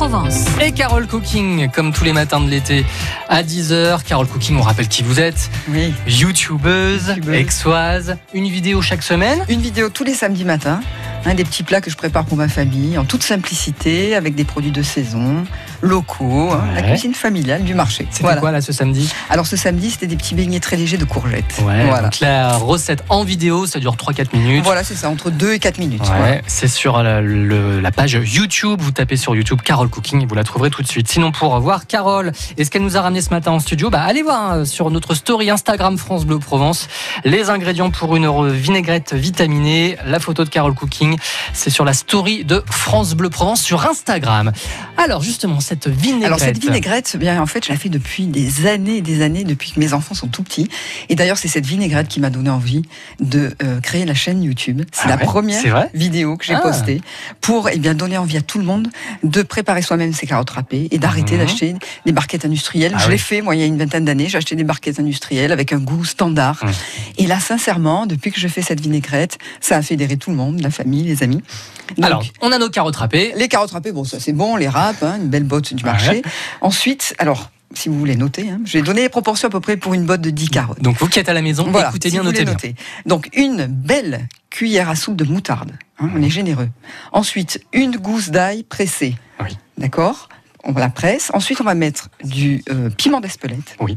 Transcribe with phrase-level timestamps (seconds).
[0.00, 0.46] Provence.
[0.62, 2.86] Et Carole Cooking, comme tous les matins de l'été
[3.28, 4.02] à 10h.
[4.02, 5.50] Carole Cooking, on rappelle qui vous êtes.
[5.68, 5.92] Oui.
[6.06, 7.34] YouTubeuse, YouTubeuse.
[7.34, 8.16] exoise.
[8.32, 9.44] Une vidéo chaque semaine.
[9.50, 10.80] Une vidéo tous les samedis matins.
[11.26, 14.44] Un des petits plats que je prépare pour ma famille, en toute simplicité, avec des
[14.44, 15.44] produits de saison,
[15.82, 18.06] locaux, hein, la cuisine familiale du marché.
[18.10, 18.40] C'était Voilà.
[18.40, 19.10] quoi là ce samedi?
[19.30, 21.60] Alors ce samedi, c'était des petits beignets très légers de courgettes.
[21.62, 22.02] Ouais, Voilà.
[22.04, 24.64] donc la recette en vidéo, ça dure 3-4 minutes.
[24.64, 26.02] Voilà, c'est ça, entre 2 et 4 minutes.
[26.22, 28.80] Ouais, c'est sur la, le- la page YouTube.
[28.80, 31.08] Vous tapez sur YouTube Carole Cooking et vous la trouverez tout de suite.
[31.08, 34.02] Sinon, pour voir Carole et ce qu'elle nous a ramené ce matin en studio, bah,
[34.02, 36.88] allez voir hein, sur notre story Instagram France Bleu Provence
[37.24, 39.96] les ingrédients pour une vinaigrette vitaminée.
[40.06, 41.16] La photo de Carole Cooking,
[41.52, 44.52] c'est sur la story de France Bleu Provence sur Instagram.
[44.96, 46.26] Alors, justement, cette vinaigrette.
[46.26, 49.44] Alors cette vinaigrette, bien en fait, je la fais depuis des années et des années,
[49.44, 50.68] depuis que mes enfants sont tout petits.
[51.08, 52.82] Et d'ailleurs, c'est cette vinaigrette qui m'a donné envie
[53.20, 54.82] de euh, créer la chaîne YouTube.
[54.92, 56.60] C'est Ah la ouais, première vidéo que j'ai Ah.
[56.60, 57.00] postée
[57.40, 58.88] pour eh bien donner envie à tout le monde
[59.22, 61.40] de préparer soi-même ses carottes râpées et d'arrêter Mhm.
[61.40, 62.92] d'acheter des barquettes industrielles.
[62.94, 63.12] Ah je oui.
[63.12, 64.28] l'ai fait moi il y a une vingtaine d'années.
[64.28, 66.58] J'ai acheté des barquettes industrielles avec un goût standard.
[66.64, 66.72] Mhm.
[67.18, 70.60] Et là, sincèrement, depuis que je fais cette vinaigrette, ça a fédéré tout le monde,
[70.60, 71.42] la famille, les amis.
[71.96, 73.32] Donc, Alors, on a nos carottes râpées.
[73.36, 76.22] les carottes râpées, bon, ça c'est bon, les râpes, hein, une belle du marché.
[76.60, 79.76] Ensuite, alors, si vous voulez noter, hein, je vais donner les proportions à peu près
[79.76, 80.82] pour une botte de 10 carottes.
[80.82, 82.52] Donc, vous qui êtes à la maison, Voilà, écoutez si bien, notez bien.
[82.52, 82.74] noter.
[83.06, 85.72] Donc, une belle cuillère à soupe de moutarde.
[86.00, 86.68] hein, on est généreux.
[87.12, 89.14] Ensuite, une gousse d'ail pressée.
[89.42, 89.56] Oui.
[89.78, 90.28] D'accord?
[90.64, 91.30] On la presse.
[91.32, 93.76] Ensuite, on va mettre du euh, piment d'Espelette.
[93.80, 93.96] Oui.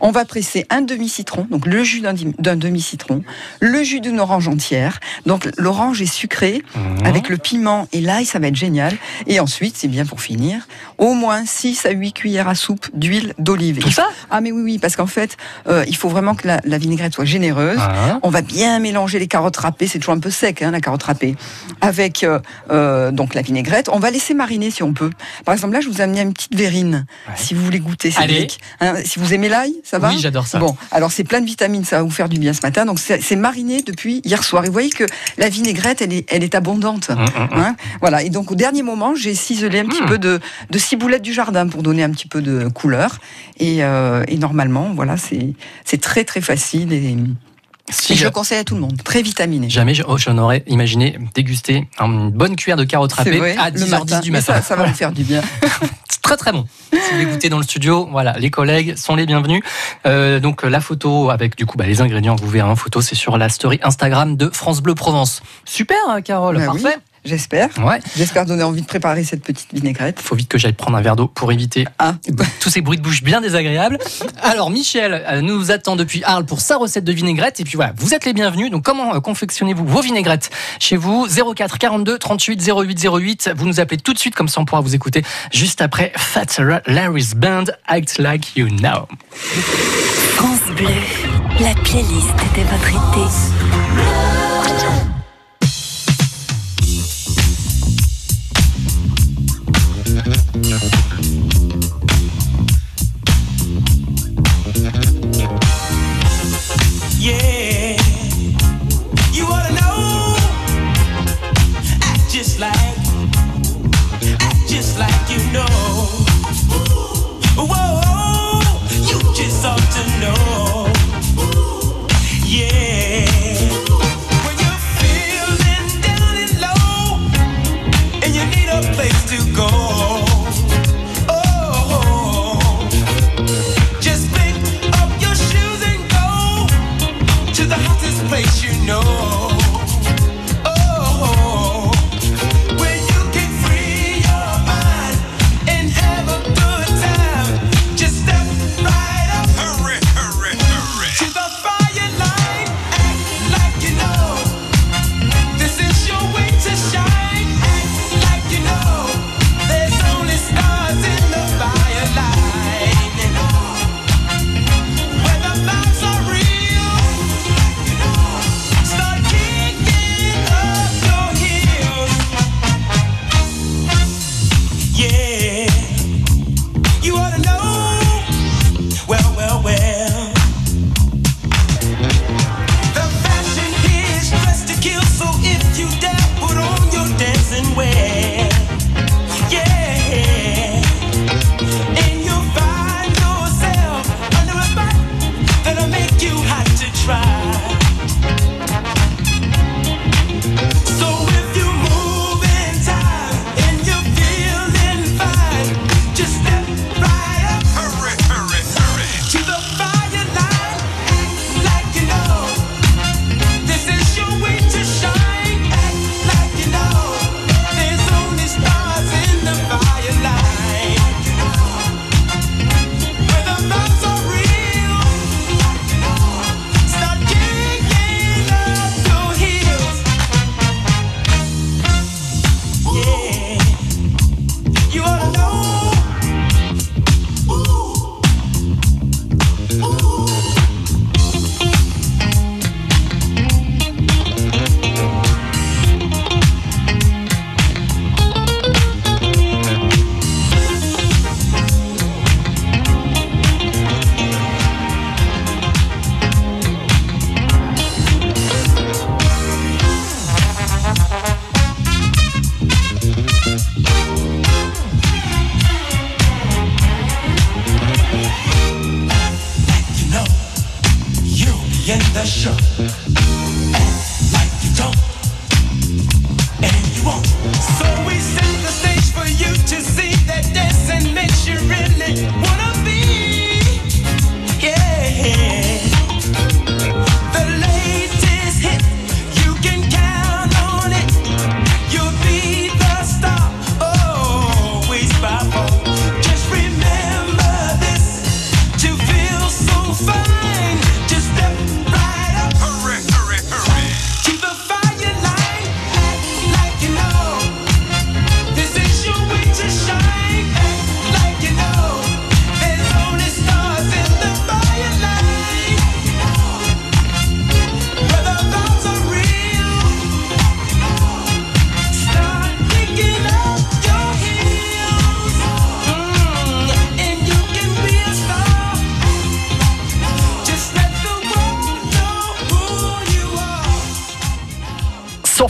[0.00, 3.22] On va presser un demi-citron, donc le jus d'un demi-citron,
[3.60, 5.00] le jus d'une orange entière.
[5.26, 7.06] Donc l'orange est sucrée, Mhm.
[7.06, 8.94] avec le piment et l'ail, ça va être génial.
[9.26, 10.66] Et ensuite, c'est bien pour finir,
[10.98, 13.78] au moins 6 à 8 cuillères à soupe d'huile d'olive.
[13.78, 15.36] Tout ça Ah mais oui, oui, parce qu'en fait,
[15.68, 17.78] euh, il faut vraiment que la, la vinaigrette soit généreuse.
[17.80, 20.80] Hein On va bien mélanger les carottes râpées, c'est toujours un peu sec, hein, la
[20.80, 21.36] carotte râpée,
[21.80, 22.38] avec euh,
[22.70, 23.88] euh, donc la vinaigrette.
[23.90, 25.10] On va laisser mariner si on peut.
[25.44, 27.34] Par exemple, là, je vous ai amené une petite verrine, Ouais.
[27.36, 28.10] si vous voulez goûter.
[28.10, 28.60] Cédric.
[28.80, 30.58] Hein, si vous aimez l'ail, ça va Oui, j'adore ça.
[30.58, 32.84] Bon, alors c'est plein de vitamines, ça va vous faire du bien ce matin.
[32.84, 34.64] Donc c'est mariné depuis hier soir.
[34.64, 35.04] Et vous voyez que
[35.38, 37.10] la vinaigrette, elle est, elle est abondante.
[37.10, 37.58] Hum, hum, hum.
[37.60, 38.24] Hein voilà.
[38.24, 41.68] Et donc au dernier moment, j'ai ciselé un petit peu de, de ciboulettes du jardin
[41.68, 43.20] pour donner un petit peu de couleur.
[43.60, 45.54] Et, euh, et normalement, voilà, c'est
[45.84, 47.16] c'est très très facile et,
[47.90, 49.00] Si et je je- le conseille à tout le monde.
[49.04, 49.68] Très vitaminé.
[49.70, 53.70] Jamais je, oh, je n'aurais imaginé déguster une bonne cuillère de carottes râpées vrai, à
[53.70, 54.20] le 10h10 matin.
[54.20, 54.54] du matin.
[54.54, 55.40] Ça, ça va vous faire du bien.
[56.10, 56.66] C'est très très bon.
[56.92, 59.62] Si vous goûter dans le studio, voilà, les collègues sont les bienvenus.
[60.06, 63.14] Euh, donc la photo avec du coup bah, les ingrédients vous verrez en photo, c'est
[63.14, 65.42] sur la story Instagram de France Bleu Provence.
[65.64, 66.82] Super, hein, Carole, Bah oui.
[67.26, 67.68] J'espère.
[67.84, 70.20] Ouais, J'espère donner envie de préparer cette petite vinaigrette.
[70.20, 72.14] faut vite que j'aille prendre un verre d'eau pour éviter Ah,
[72.60, 73.98] tous ces bruits de bouche bien désagréables.
[74.42, 77.92] Alors Michel euh, nous attend depuis Arles pour sa recette de vinaigrette et puis voilà,
[77.96, 78.70] vous êtes les bienvenus.
[78.70, 81.26] Donc comment euh, confectionnez-vous vos vinaigrettes chez vous?
[81.54, 83.50] 04 42 38 08 08.
[83.56, 85.22] Vous nous appelez tout de suite comme ça on pourra vous écouter
[85.52, 86.46] juste après Fat
[86.86, 89.08] Larry's Band Act Like You Know.
[90.34, 90.86] France Bleu,
[91.60, 94.35] la playlist de votre été.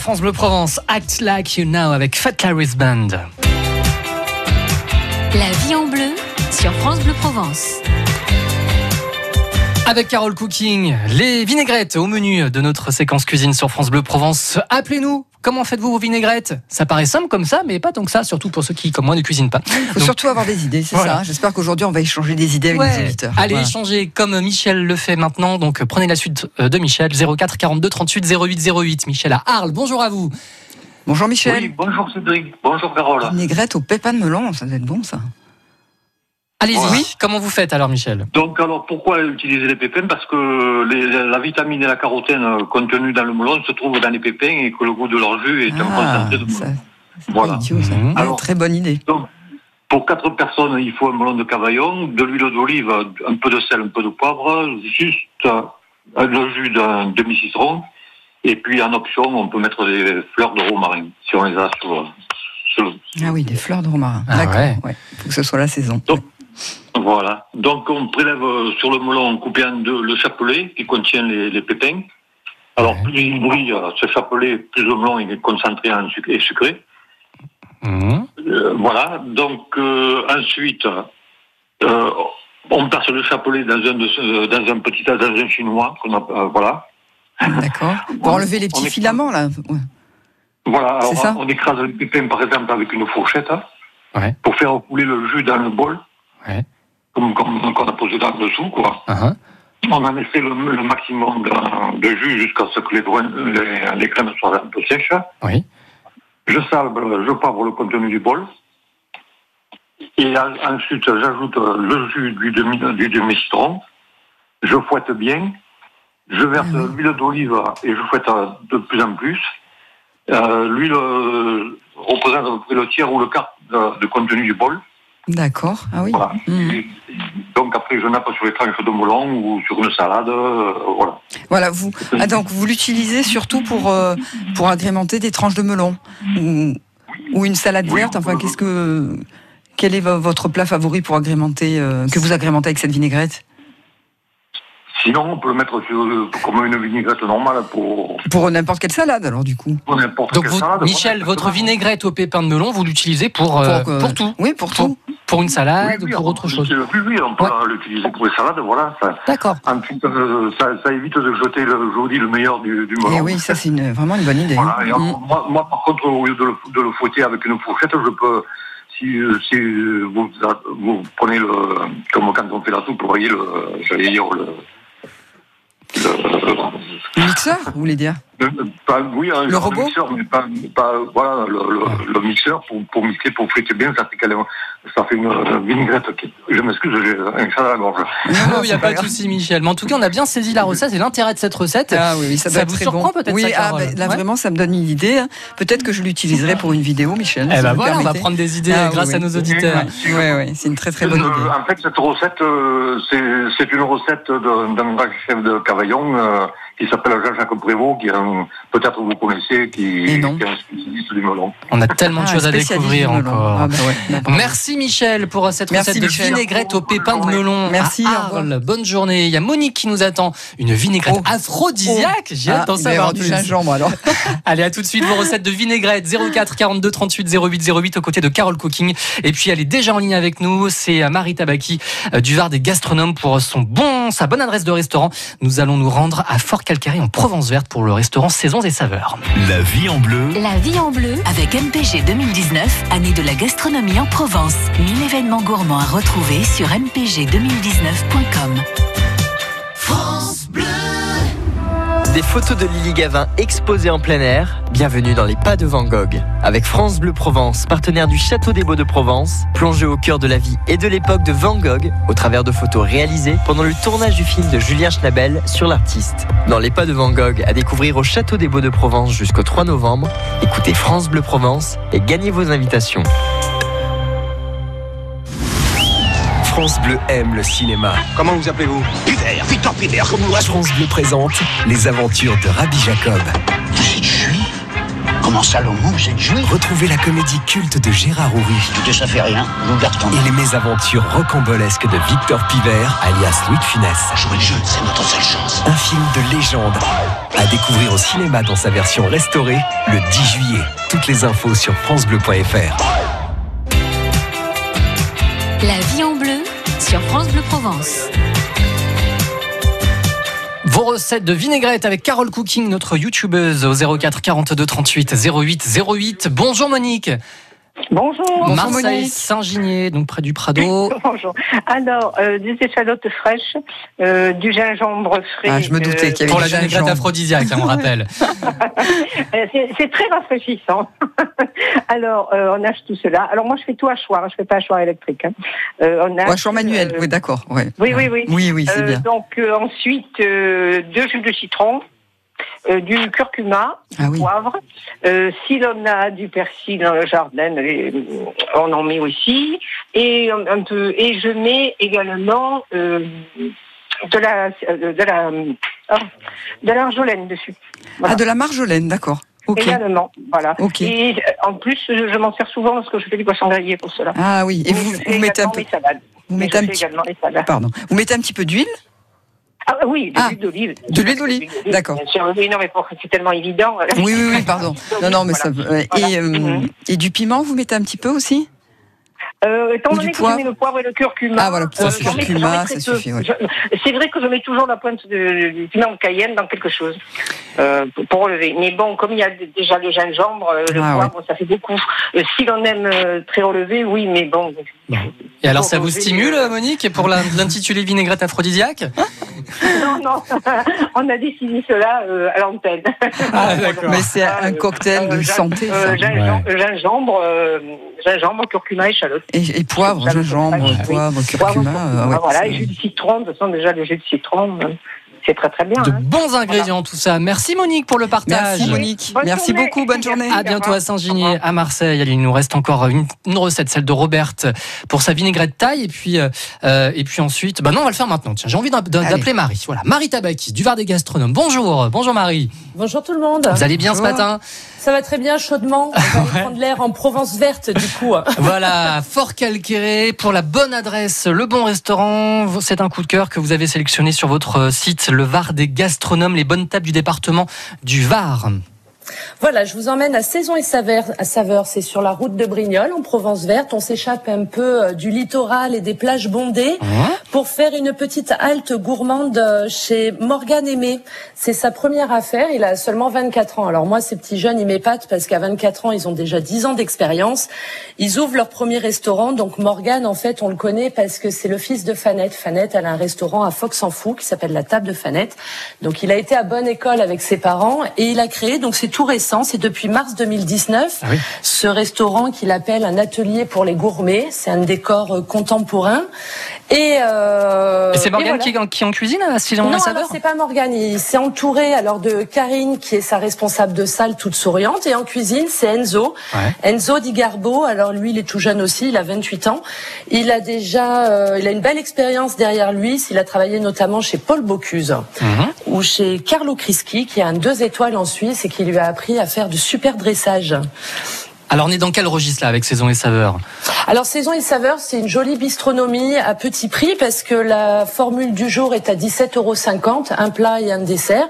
[0.07, 3.09] France Bleu Provence, Act Like You Now avec Fat Larry's Band.
[5.35, 6.15] La vie en bleu
[6.53, 7.81] sur France Bleu Provence.
[9.85, 14.61] Avec Carole Cooking, les vinaigrettes au menu de notre séquence cuisine sur France Bleu Provence.
[14.71, 15.27] Appelez-nous.
[15.47, 16.55] Comment faites-vous vos vinaigrettes?
[16.67, 19.05] Ça paraît simple comme ça, mais pas tant que ça, surtout pour ceux qui, comme
[19.07, 19.61] moi, ne cuisinent pas.
[19.65, 21.13] Il faut Donc, surtout avoir des idées, c'est Voilà.
[21.15, 21.19] ça.
[21.21, 21.23] hein.
[21.23, 23.33] J'espère qu'aujourd'hui, on va échanger des idées avec ouais, les auditeurs.
[23.37, 23.69] Allez Voilà.
[23.69, 25.59] échanger comme Michel le fait maintenant.
[25.59, 29.07] Donc prenez la suite euh, de Michel 04 42 38 08 08.
[29.07, 29.71] Michel à Arles.
[29.71, 30.31] Bonjour à vous.
[31.07, 31.63] Bonjour Michel.
[31.63, 33.23] Oui, bonjour Cédric, bonjour Carole.
[33.31, 35.21] Vinaigrette au pépin de melon, ça doit être bon ça.
[36.67, 36.77] Allez-y.
[36.79, 36.97] Voilà.
[37.21, 40.07] Comment vous faites alors, Michel Donc alors pourquoi utiliser les pépins?
[40.07, 43.99] Parce que les- la vitamine et la carotène euh, contenues dans le melon se trouvent
[44.01, 46.45] dans les pépins et que le goût de leur jus est un Ah, concentré de
[46.45, 46.77] melon.
[47.21, 47.53] c'est Voilà.
[47.55, 47.95] pas idiot ça.
[47.95, 48.09] Mhm.
[48.15, 48.99] Ouais, Alors- très bonne idée.
[49.07, 49.27] Donc
[49.89, 52.91] pour quatre personnes, il faut un melon de cavaillon, de l'huile d'olive,
[53.29, 54.69] un peu de sel, un peu de poivre,
[54.99, 55.17] juste
[55.47, 55.63] euh,
[56.27, 57.83] le jus d'un demi-citron.
[58.45, 61.69] Et puis en option, on peut mettre des fleurs de romarin si on les a
[61.81, 62.13] sur,
[63.25, 64.23] Ah oui, des fleurs de romarin.
[64.29, 64.57] Ah D'accord.
[64.57, 64.77] ouais.
[64.85, 64.97] Ouais.
[65.19, 66.01] Faut que ce soit la saison.
[66.07, 66.21] Donc,
[67.07, 67.47] Voilà.
[67.55, 71.51] Donc, on prélève euh, sur le melon coupé en deux le chapelet qui contient les,
[71.51, 72.01] les pépins.
[72.75, 73.03] Alors, Ouais.
[73.05, 76.41] plus il brille, euh, ce chapelet, plus le melon il est concentré en sucre et
[76.41, 76.83] sucré.
[77.85, 78.27] Mhm.
[78.49, 79.23] Euh, voilà.
[79.25, 80.85] Donc, euh, ensuite,
[81.85, 82.11] euh,
[82.71, 85.95] on passe le chapelet dans un, de ce- dans un petit dans un chinois.
[86.03, 86.87] qu'on a- euh, voilà.
[87.41, 87.95] D'accord.
[88.23, 89.47] Pour enlever les petits filaments là.
[89.69, 89.79] Ouais.
[90.67, 90.89] Voilà.
[90.97, 93.63] Alors, C'est ça on écrase les pépins, par exemple, avec une fourchette hein,
[94.17, 94.35] Ouais.
[94.43, 95.99] pour faire couler le jus dans le bol.
[96.49, 96.65] Ouais.
[97.17, 99.03] Comme, comme qu'on a posé dans dessous, quoi.
[99.09, 99.33] Ah,
[99.91, 103.97] On en essaie le, le maximum de, de jus jusqu'à ce que les, doigts- les,
[103.99, 105.09] les graines soient un peu sèches.
[105.43, 105.65] Oui.
[106.47, 108.45] Je salbe, je poivre le contenu du bol.
[110.19, 113.81] Et en- ensuite, j'ajoute le jus du demi, du demi-citron.
[114.63, 115.53] Je fouette bien.
[116.29, 116.89] Je verse Ah oui.
[116.97, 118.27] l'huile d'olive et je fouette
[118.71, 119.41] de plus en plus.
[120.29, 124.43] Euh, l'huile euh, représente à peu près le tiers ou le quart de, de contenu
[124.43, 124.79] du bol.
[125.29, 125.87] D'accord.
[125.93, 126.13] Ah oui.
[126.13, 126.33] Voilà.
[126.49, 126.87] Et
[127.57, 130.29] donc après, je nappe sur les tranches de melon ou sur une salade.
[130.29, 131.19] euh, voilà.
[131.51, 131.91] Voilà, vous.
[132.19, 134.15] Ah, donc vous l'utilisez surtout pour euh,
[134.55, 135.97] pour agrémenter des tranches de melon
[136.39, 136.75] ou,
[137.35, 138.15] ou une salade Oui, verte.
[138.17, 139.19] Enfin, qu'est-ce que
[139.77, 143.45] quel est vo- votre plat favori pour agrémenter euh, que vous agrémentez avec cette vinaigrette?
[145.03, 146.07] Sinon, on peut le mettre sur,
[146.43, 149.77] comme une vinaigrette normale pour, Pour n'importe quelle salade alors du coup.
[149.85, 150.83] pour n'importe Donc, quelle vous- salade.
[150.83, 154.71] Michel, votre vinaigrette au pépin de melon, vous l'utilisez pour, euh, pour tout Oui, pour
[154.73, 154.99] Pour- tout.
[155.27, 157.51] Pour une salade Oui, ou oui, pour autre chose Oui, oui, on peut Ouais.
[157.69, 158.97] l'utiliser pour les salades, voilà.
[159.27, 159.57] D'accord.
[159.67, 162.95] ensuite, euh, ça, ça évite de jeter, le, je vous dis, le meilleur du, du
[162.97, 163.11] melon.
[163.11, 164.55] Et Eh oui, ça c'est une- vraiment une bonne idée.
[164.55, 164.95] Voilà, et Mm.
[164.95, 167.91] alors, moi, moi, par contre, au lieu de le, de le fouetter avec une fourchette,
[167.93, 168.43] je peux,
[168.97, 169.19] si,
[169.49, 169.61] si
[170.15, 170.31] vous,
[170.81, 171.49] vous prenez le,
[172.13, 173.39] comme quand on fait la soupe, vous voyez le,
[173.83, 174.47] j'allais dire le,
[175.97, 176.67] le-
[177.17, 178.15] Le mixeur, vous voulez dire?
[178.87, 182.83] Pas- oui, un Le robot mixeur, mais pas, pas voilà, le, le, le mixeur pour,
[182.93, 184.45] pour mixer, pour friter bien, ça fait, quand même-
[184.97, 186.15] ça fait une, une vinaigrette.
[186.17, 188.03] qui- Je m'excuse, j'ai un chat à la gorge.
[188.29, 189.63] Il n'y a pas de souci, Michel.
[189.63, 191.95] Mais en tout cas, on a bien saisi la recette et l'intérêt de cette recette.
[191.99, 193.11] Ah oui, oui, ça, vous très surprend bon.
[193.11, 194.15] peut-être, Oui, ça, ah, ben, là Ouais.
[194.15, 195.19] vraiment, ça me donne une idée.
[195.19, 195.29] hein.
[195.57, 197.49] Peut-être que je l'utiliserai pour une vidéo, Michel.
[197.51, 199.15] Eh voilà, on va prendre des idées Ah, grâce oui.
[199.17, 199.83] à nos auditeurs.
[200.07, 201.51] Oui, oui, c'est une très très bonne Euh, idée.
[201.61, 202.99] en fait, cette recette, euh,
[203.59, 206.47] c'est une recette d'un grand chef de Cavaillon euh,
[206.79, 211.21] qui s'appelle Jean-Jacques Prévost, qui est un- peut-être vous connaissez, qui, est un spécialiste du
[211.23, 211.53] melon.
[211.71, 213.61] On a tellement de Ah, choses à découvrir encore.
[213.61, 214.21] Ah, bah ouais.
[214.37, 217.71] Merci Michel pour cette Merci, recette de vinaigrette au pépin de melon.
[217.71, 218.27] Merci, à.
[218.37, 218.61] Arles.
[218.63, 219.25] Bonne journée.
[219.25, 220.33] Il y a Monique qui nous attend.
[220.59, 221.23] Une vinaigrette Oh.
[221.25, 222.29] aphrodisiaque.
[222.33, 223.29] J'ai Ah, hâte d'en y savoir avoir du plus.
[223.31, 223.91] gingembre alors.
[224.45, 228.01] Allez, à tout de suite vos recettes de vinaigrette 04 42 38 08 08 aux
[228.03, 228.95] côtés de Carole Cooking.
[229.25, 231.79] Et puis elle est déjà en ligne avec nous, c'est euh, Marie Tabaki
[232.15, 235.11] euh, du Var des gastronomes pour son bon, sa bonne adresse de restaurant.
[235.41, 238.71] Nous allons nous rendre à Fort Calcaré en Provence verte pour le restaurant Saisons et
[238.71, 239.17] Saveurs.
[239.49, 240.33] La vie en bleu.
[240.43, 241.15] La vie en bleu.
[241.25, 244.57] Avec MPG 2019, année de la gastronomie en Provence.
[244.81, 248.61] 1000 événements gourmands à retrouver sur mpg2019.com.
[252.17, 254.63] Des photos de Lily Gavin exposées en plein air.
[254.73, 256.23] Bienvenue dans les pas de Van Gogh.
[256.43, 260.27] Avec France Bleu Provence, partenaire du Château des Beaux de Provence, plongez au cœur de
[260.27, 263.73] la vie et de l'époque de Van Gogh au travers de photos réalisées pendant le
[263.85, 266.27] tournage du film de Julien Schnabel sur l'artiste.
[266.49, 269.43] Dans les pas de Van Gogh à découvrir au Château des Beaux de Provence jusqu'au
[269.43, 270.09] 3 novembre,
[270.41, 273.03] écoutez France Bleu Provence et gagnez vos invitations.
[276.57, 277.93] France Bleu aime le cinéma.
[278.17, 278.83] Comment vous appelez-vous?
[279.05, 280.53] Piver, Victor Piver, comme l'oiseau.
[280.53, 283.21] France Bleu présente les aventures de Rabbi Jacob.
[283.73, 284.65] Vous êtes juif?
[285.23, 286.51] Comment Salomon, vous êtes juif?
[286.51, 290.25] Retrouvez la comédie culte de Gérard Houry ça fait rien, je vous garde ton et
[290.25, 293.99] les mésaventures rocambolesques de Victor Piver, alias Louis de Funès.
[294.15, 295.63] Jouer le jeu, c'est notre seule chance.
[295.67, 296.79] Un film de légende
[297.37, 299.59] à découvrir au cinéma dans sa version restaurée
[299.89, 300.65] le 10 juillet.
[300.89, 303.06] Toutes les infos sur francebleu.fr.
[307.01, 308.09] France Bleu Provence.
[310.65, 316.29] Vos recettes de vinaigrette avec Carole Cooking, notre youtubeuse au 04 42 38 08 08.
[316.31, 317.11] Bonjour Monique.
[317.91, 318.25] Bonjour.
[318.41, 319.07] Bonjour, Marseille.
[319.07, 320.91] Saint-Ginier, donc près du Prado.
[321.05, 321.35] Bonjour.
[321.67, 323.57] Alors, euh, des échalotes fraîches,
[324.01, 325.49] euh, du gingembre frais.
[325.51, 326.91] Ah, je me doutais qu'il y avait Pour la du vinaigrette gingembre.
[326.93, 328.07] aphrodisiaque, on rappelle.
[329.35, 329.47] Euh,
[329.79, 330.89] c'est très rafraîchissant.
[331.89, 333.29] Alors, euh, on hache tout cela.
[333.33, 334.25] Alors, moi, je fais tout hachoir.
[334.25, 335.25] hein, Je fais pas hachoir électrique.
[335.25, 335.31] hein.
[335.83, 337.45] Euh, on hache, Hachoir manuel, euh, oui, d'accord.
[337.51, 337.69] Ouais.
[337.79, 338.25] oui, oui, oui.
[338.29, 339.01] Oui, oui, c'est Euh, bien.
[339.01, 341.81] donc, euh, ensuite, euh, deux jus de citron,
[342.69, 344.19] euh, du curcuma, Ah oui.
[344.19, 344.57] poivre.
[345.05, 347.91] Euh, si l'on a du persil dans le jardin, euh,
[348.55, 349.61] on en met aussi.
[349.95, 350.95] Et un, peu.
[350.97, 353.07] Et je mets également euh,
[354.11, 355.31] de la de la
[355.89, 355.99] ah,
[356.63, 357.55] de l'argolène dessus.
[357.99, 358.15] Voilà.
[358.15, 359.21] Ah, de la marjolaine, d'accord.
[359.57, 360.57] Également, voilà.
[360.59, 360.81] Ok.
[360.83, 361.15] Et
[361.45, 364.13] en plus, je, m'en sers souvent parce que je fais du poisson grillé pour cela.
[364.17, 364.65] Ah oui.
[364.67, 365.63] Et Mais vous, mettez un peu,
[366.29, 367.47] vous mettez un petit, également les salades.
[367.47, 367.69] pardon.
[367.89, 368.67] Vous mettez un petit peu d'huile
[369.69, 370.75] Ah oui, de Ah, l'huile d'olive.
[370.91, 371.99] de l'huile d'olive, d'accord.
[372.37, 372.71] Oui, non, mais
[373.03, 373.79] c'est tellement évident.
[373.97, 374.75] Oui, oui, oui, pardon.
[375.03, 375.51] Non, non, mais ça.
[375.51, 375.71] Voilà.
[375.71, 375.89] ouais.
[375.91, 376.09] Voilà.
[376.09, 376.69] Et, euh, Mhm.
[376.89, 378.49] et du piment, vous mettez un petit peu aussi?
[379.45, 381.89] Euh, étant donné du que je mets le poivre et le curcuma, Ah, voilà, ça,
[381.89, 383.23] euh, curcuma, ça suffit, ouais.
[383.85, 386.69] C'est vrai que je mets toujours la pointe de, du piment de Cayenne dans quelque
[386.71, 386.97] chose
[387.59, 388.55] euh, pour- relever.
[388.59, 391.45] Mais bon, comme il y a déjà le gingembre, euh, le Ah, poivre, ça fait
[391.45, 391.77] beaucoup.
[392.37, 392.89] Si l'on aime
[393.27, 394.55] très relevé, oui, mais bon.
[395.43, 398.85] Et alors, ça vous stimule, euh, Monique, pour la- l'intitulé vinaigrette aphrodisiaque
[399.83, 400.23] Non, non,
[400.97, 402.83] on a décidé cela euh, à l'antenne.
[403.33, 403.91] Ah, d'accord.
[403.91, 409.23] Mais c'est un Euh, cocktail de gin- santé, euh, gingembre, gingembre, euh, curcuma, échalote.
[409.33, 411.71] Et, et poivre, gingembre, poivre, curcuma.
[411.71, 414.03] Poivre, euh, ouais, voilà, et jus de citron, de toute façon, déjà, le jus de
[414.09, 414.69] citron, euh,
[415.27, 415.83] c'est très très bien.
[415.83, 415.99] De hein.
[416.01, 417.19] bons ingrédients, tout ça.
[417.19, 418.59] Merci Monique pour le partage.
[418.59, 419.11] Merci Monique.
[419.13, 419.65] Bonne Merci journée.
[419.65, 419.87] beaucoup.
[419.87, 420.31] Bonne journée.
[420.31, 422.03] À bientôt à Saint-Ginier, à Marseille.
[422.07, 424.33] Il nous reste encore une, une recette, celle de Robert,
[424.89, 425.85] pour sa vinaigrette taille.
[425.85, 426.29] Et puis, euh,
[426.65, 428.35] euh, et puis ensuite, bah non, on va le faire maintenant.
[428.35, 429.63] Tiens, j'ai envie d'appeler Marie.
[429.67, 431.33] Voilà, Marie Tabaki, du Var des gastronomes.
[431.33, 432.51] Bonjour, bonjour Marie.
[432.75, 433.49] Bonjour tout le monde.
[433.53, 434.39] Vous allez bien ce matin?
[434.87, 435.91] Ça va très bien chaudement.
[435.97, 438.15] On va aller prendre l'air en Provence verte du coup.
[438.39, 442.47] Voilà, Fort Calquéré pour la bonne adresse, le bon restaurant.
[442.61, 445.67] C'est un coup de cœur que vous avez sélectionné sur votre site, le Var des
[445.67, 447.47] gastronomes, les bonnes tables du département
[447.83, 448.49] du Var.
[449.41, 451.05] Voilà, je vous emmène à Saison et Saveur.
[451.19, 453.73] À Saveur, c'est sur la route de Brignoles en Provence verte.
[453.73, 456.79] On s'échappe un peu euh, du littoral et des plages bondées
[457.37, 461.01] pour faire une petite halte gourmande euh, chez Morgane Aimé.
[461.35, 463.67] C'est sa première affaire, il a seulement 24 ans.
[463.67, 466.65] Alors moi, ces petits jeunes, ils m'épatent parce qu'à 24 ans, ils ont déjà 10
[466.65, 467.49] ans d'expérience.
[467.99, 469.33] Ils ouvrent leur premier restaurant.
[469.33, 472.33] Donc Morgane, en fait, on le connaît parce que c'est le fils de Fanette.
[472.33, 475.37] Fanette, elle a un restaurant à Fox en Fou qui s'appelle la Table de Fanette.
[475.83, 478.75] Donc il a été à bonne école avec ses parents et il a créé, donc
[478.75, 481.19] c'est tout récent, c'est depuis mars 2019, Ah oui.
[481.43, 484.29] ce restaurant qu'il appelle un atelier pour les gourmets.
[484.31, 486.05] C'est un décor euh, contemporain.
[486.71, 487.26] Et, euh,
[487.95, 488.67] Et c'est et Morgane voilà.
[488.67, 490.73] qui, qui en cuisine Non, alors c'est pas Morgane.
[490.75, 494.95] Il s'est entouré alors de Karine, qui est sa responsable de salle, toute souriante, et
[494.95, 496.15] en cuisine c'est Enzo.
[496.35, 496.55] Ouais.
[496.63, 497.65] Enzo Di Garbo.
[497.65, 499.63] Alors lui, il est tout jeune aussi, il a 28 ans.
[500.11, 503.03] Il a déjà, euh, il a une belle expérience derrière lui.
[503.11, 505.47] Il a travaillé notamment chez Paul Bocuse Mhm.
[505.67, 508.87] ou chez Carlo Crischi, qui a un deux étoiles en Suisse et qui lui a
[508.87, 510.55] appris à faire du super dressage.
[511.49, 513.39] Alors on est dans quel registre là avec Saison et Saveur
[513.87, 518.35] Alors Saison et Saveur, c'est une jolie bistronomie à petit prix parce que la formule
[518.35, 519.55] du jour est à 17,50 euros,
[520.19, 521.29] un plat et un dessert,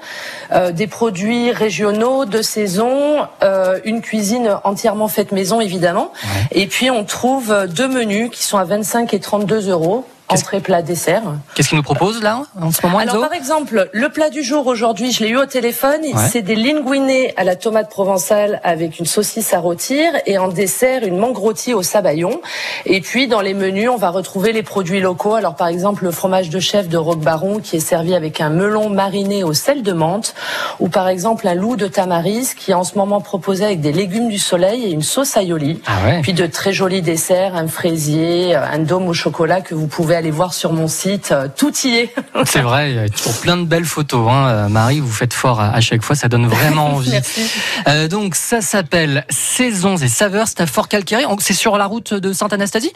[0.52, 6.12] Euh, des produits régionaux de saison, euh, une cuisine entièrement faite maison évidemment,
[6.52, 10.04] et puis on trouve deux menus qui sont à 25 et 32 euros.
[10.28, 11.22] Entrée, plat, dessert.
[11.54, 14.66] Qu'est-ce qu'il nous propose là en ce moment Alors par exemple, le plat du jour
[14.66, 16.12] aujourd'hui, je l'ai eu au téléphone, Ouais.
[16.32, 21.04] c'est des linguinés à la tomate provençale avec une saucisse à rôtir et en dessert
[21.04, 22.40] une mangue rôtie au sabayon.
[22.86, 25.34] Et puis dans les menus, on va retrouver les produits locaux.
[25.34, 28.50] Alors par exemple, le fromage de chef de Roque Baron qui est servi avec un
[28.50, 30.34] melon mariné au sel de menthe
[30.80, 33.92] ou par exemple un loup de tamaris qui est en ce moment proposé avec des
[33.92, 35.80] légumes du soleil et une sauce aioli.
[35.86, 39.86] Ah ouais Puis de très jolis desserts, un fraisier, un dôme au chocolat que vous
[39.86, 41.32] pouvez aller voir sur mon site.
[41.32, 42.14] Euh, Tout y est.
[42.44, 44.28] C'est vrai, il y a toujours plein de belles photos.
[44.30, 44.48] Hein.
[44.48, 47.10] Euh, Marie, vous faites fort à à chaque fois, ça donne vraiment envie.
[47.10, 47.50] Merci.
[47.86, 51.28] Euh, donc ça s'appelle Saisons et Saveurs, c'est à Fort Calcaire.
[51.40, 52.92] C'est sur la route de Sainte-Anastasie?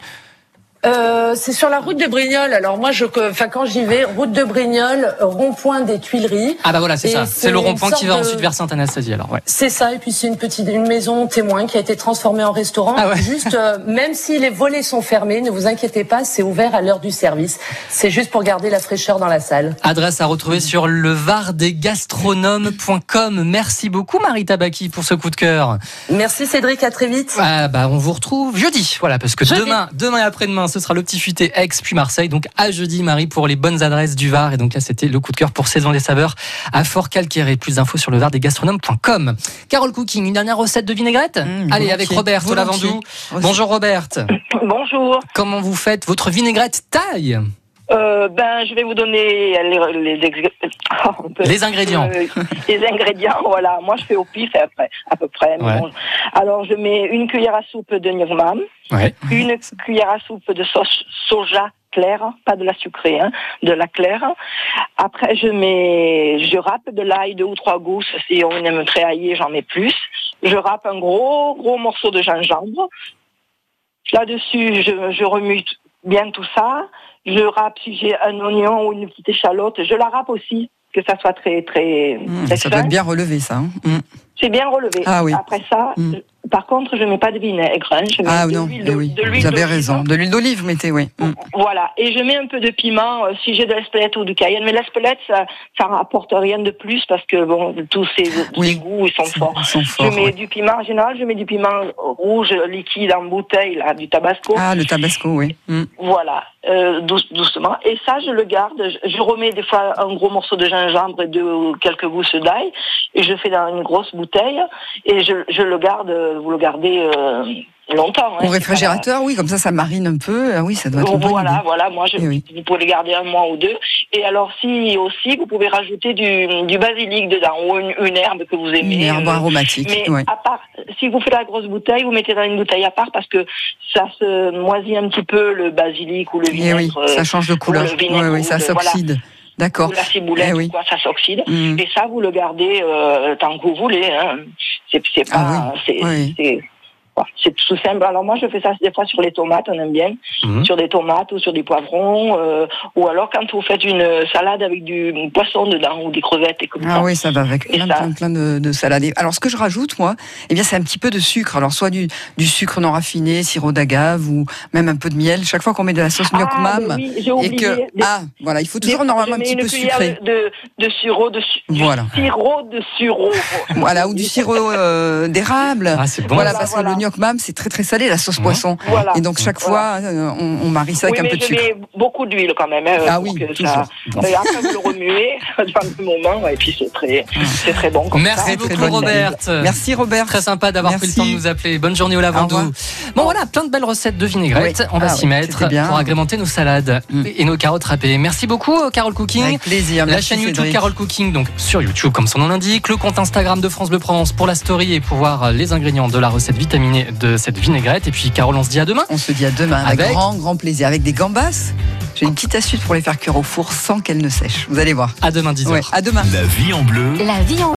[0.85, 2.53] Euh, c'est sur la route de Brignoles.
[2.53, 6.57] Alors moi, je, enfin quand j'y vais, route de Brignoles, rond-point des Tuileries.
[6.63, 7.25] Ah bah voilà, c'est ça.
[7.27, 9.41] c'est le rond-point qui va de- ensuite vers Sainte-Anastasie alors, ouais.
[9.45, 9.93] C'est ça.
[9.93, 12.95] Et puis c'est une petite, une maison témoin qui a été transformée en restaurant.
[12.97, 13.17] Ah ouais.
[13.17, 16.81] Juste, euh, même si les volets sont fermés, ne vous inquiétez pas, c'est ouvert à
[16.81, 17.59] l'heure du service.
[17.89, 19.75] C'est juste pour garder la fraîcheur dans la salle.
[19.83, 23.43] Adresse à retrouver sur levardesgastronomes.com.
[23.45, 25.77] Merci beaucoup Marie Tabaki pour ce coup de cœur.
[26.09, 27.33] Merci Cédric, à très vite.
[27.37, 29.61] Ah bah on vous retrouve jeudi, voilà, parce que Jeudi.
[29.61, 32.29] demain, demain et après-demain, ce sera le petit futé Aix puis Marseille.
[32.29, 34.53] Donc à jeudi Marie pour les bonnes adresses du Var.
[34.53, 36.35] Et donc là c'était le coup de cœur pour Saison des Saveurs
[36.73, 37.47] à Fort Calcaire.
[37.59, 39.35] Plus d'infos sur levardesgastronomes.com.
[39.69, 42.99] Carole Cooking, une dernière recette de vinaigrette Mmh, Allez volontiers, avec Robert Lavandou.
[43.41, 44.07] Bonjour Robert.
[44.63, 45.19] Bonjour.
[45.33, 47.39] Comment vous faites votre vinaigrette taille?
[47.91, 50.49] Euh, ben, je vais vous donner les, les, ex-
[51.35, 52.09] peut- Les ingrédients.
[52.13, 52.25] Euh,
[52.67, 53.79] les ingrédients, voilà.
[53.81, 55.57] Moi, je fais au pif à peu, à peu près.
[55.61, 55.79] Ouais.
[55.79, 55.89] bon.
[56.33, 59.13] Alors, je mets une cuillère à soupe de Nirmam, Ouais.
[59.31, 63.31] une cuillère à soupe de sauce soja claire, pas de la sucrée, hein,
[63.63, 64.23] de la claire.
[64.97, 68.07] Après, je mets, je râpe de l'ail, deux ou trois gousses.
[68.27, 69.93] Si on aime très aillé, j'en mets plus.
[70.43, 72.87] Je râpe un gros, gros morceau de gingembre.
[74.13, 75.61] Là-dessus, je, je remue
[76.03, 76.87] bien tout ça.
[77.25, 81.01] Je râpe, si j'ai un oignon ou une petite échalote, je la râpe aussi, que
[81.07, 83.57] ça soit très, très, Mmh, très ça doit être bien relevé, ça.
[83.57, 83.69] hein.
[83.85, 83.97] Mmh.
[84.39, 85.03] C'est bien relevé.
[85.05, 85.33] Ah oui.
[85.33, 86.15] Après ça, Mm.
[86.49, 87.87] par contre, je mets pas de vinaigre.
[87.91, 88.03] Hein.
[88.11, 90.03] Je mets Ah de non, de- oui, de vous avez raison.
[90.03, 91.09] De l'huile d'olive, mettez, oui.
[91.19, 91.31] Mmh.
[91.53, 91.91] Voilà.
[91.97, 94.63] Et je mets un peu de piment euh, si j'ai de l'espelette ou du cayenne.
[94.65, 95.45] Mais l'espelette, ça,
[95.77, 98.23] ça rapporte rien de plus parce que bon, tous ces,
[98.57, 98.77] Oui.
[98.77, 99.53] goûts, ils sont forts.
[99.57, 103.25] Ils sont Je mets du piment en général, je mets du piment rouge liquide en
[103.25, 104.55] bouteille, là, du tabasco.
[104.57, 105.55] Ah, le tabasco, oui.
[105.67, 105.83] Mmh.
[105.99, 107.75] Voilà, euh, douce- doucement.
[107.85, 108.81] Et ça, je le garde.
[109.03, 112.71] Je, je remets des fois un gros morceau de gingembre et ou quelques gousses d'ail.
[113.13, 114.20] Et je fais dans une grosse bouteille.
[115.05, 117.43] Et je, je le garde, vous le gardez euh,
[117.95, 118.37] longtemps.
[118.39, 118.45] hein.
[118.45, 120.51] Au réfrigérateur, oui, comme ça, ça marine un peu.
[120.55, 121.59] Ah oui, ça doit être voilà, idée.
[121.63, 121.89] voilà.
[121.89, 122.43] Moi, je, Eh oui.
[122.55, 123.75] vous pouvez les garder un mois ou deux.
[124.13, 128.43] Et alors, si aussi, vous pouvez rajouter du, du basilic dedans ou une, une herbe
[128.45, 128.95] que vous aimez.
[128.95, 129.89] Une herbe euh, aromatique.
[129.89, 130.23] mais ouais.
[130.27, 130.59] à part,
[130.99, 133.45] si vous faites la grosse bouteille, vous mettez dans une bouteille à part parce que
[133.93, 136.77] ça se moisit un petit peu le basilic ou le Eh vinaigre.
[136.77, 137.83] oui, euh, ça change de couleur.
[137.83, 139.17] le Oui, oui, ça le- s'oxyde.
[139.61, 139.89] D'accord.
[139.89, 140.65] ou la ciboulette Eh oui.
[140.65, 141.43] ou quoi, ça s'oxyde.
[141.47, 141.77] Mmh.
[141.79, 144.09] Et ça, vous le gardez euh, tant que vous voulez.
[144.11, 144.39] Hein.
[144.91, 146.35] C'est c'est pas, Ah c'est oui.
[147.41, 148.03] C'est- tout simple.
[148.03, 150.65] Alors moi, je fais ça des fois sur les tomates, on aime bien, Mhm.
[150.65, 154.03] sur des tomates ou sur des poivrons, euh, ou alors quand vous faites une
[154.33, 157.01] salade avec du poisson dedans ou des crevettes et comme Ah ça.
[157.03, 157.93] oui, ça va avec plein, ça.
[157.95, 159.03] plein, plein de, de salades.
[159.15, 160.15] Alors, ce que je rajoute, moi,
[160.49, 161.55] eh bien, c'est un petit peu de sucre.
[161.57, 162.07] Alors, soit du,
[162.37, 165.43] du sucre non raffiné, sirop d'agave, ou même un peu de miel.
[165.43, 167.55] Chaque fois qu'on met de la sauce Ah, Nyokmam, mais oui, j'ai et oublié.
[167.55, 170.17] que, Des- ah, voilà, il faut toujours des- normalement un petit peu sucré.
[170.21, 172.05] de, de sirop de su- du Voilà.
[172.15, 173.31] sirop de sureau.
[173.75, 175.95] Voilà, ou du sirop euh, d'érable.
[175.97, 176.35] Ah c'est bon.
[176.35, 176.89] Voilà, Voilà, parce voilà.
[176.89, 178.77] que le Mam, c'est très très salé la sauce poisson.
[178.87, 179.13] Voilà.
[179.15, 181.47] Et donc chaque fois, euh, on, on marie ça oui, avec un peu de je
[181.47, 181.61] sucre.
[181.61, 182.85] mets beaucoup d'huile quand même.
[182.87, 183.85] hein, Ah oui, que ça...
[184.27, 187.25] Et après, vous le remuez dans le moment, et puis c'est très,
[187.65, 188.09] c'est très bon.
[188.09, 188.55] Comme Merci ça.
[188.57, 189.33] beaucoup Robert.
[189.63, 190.25] Merci Robert.
[190.25, 191.77] Très sympa d'avoir pris le temps de nous appeler.
[191.79, 192.55] Bonne journée au lavandou.
[193.15, 194.79] Bon voilà, plein de belles recettes de vinaigrette.
[194.79, 194.85] Oui.
[194.93, 195.85] On va Ah s'y oui, mettre bien.
[195.85, 195.87] Mm.
[195.87, 197.01] pour agrémenter nos salades
[197.37, 198.17] et nos carottes râpées.
[198.17, 199.43] Merci beaucoup Carole Cooking.
[199.43, 200.05] Avec plaisir.
[200.05, 200.73] La Merci, chaîne YouTube Cédric.
[200.73, 203.99] Carole Cooking, donc sur YouTube comme son nom l'indique, le compte Instagram de France Bleu
[203.99, 206.57] Provence pour la story et pour voir les ingrédients de la recette
[207.19, 208.07] de cette vinaigrette.
[208.07, 209.03] Et puis Carole, on se dit à demain.
[209.09, 210.87] On se dit à demain avec, Avec grand grand plaisir.
[210.87, 211.73] Avec des gambas,
[212.15, 214.67] j'ai une petite astuce pour les faire cuire au four sans qu'elles ne sèchent.
[214.69, 215.13] Vous allez voir.
[215.21, 215.67] À demain 10h.
[215.67, 216.23] Ouais, à demain.
[216.33, 217.13] La vie en bleu.
[217.23, 217.69] La vie en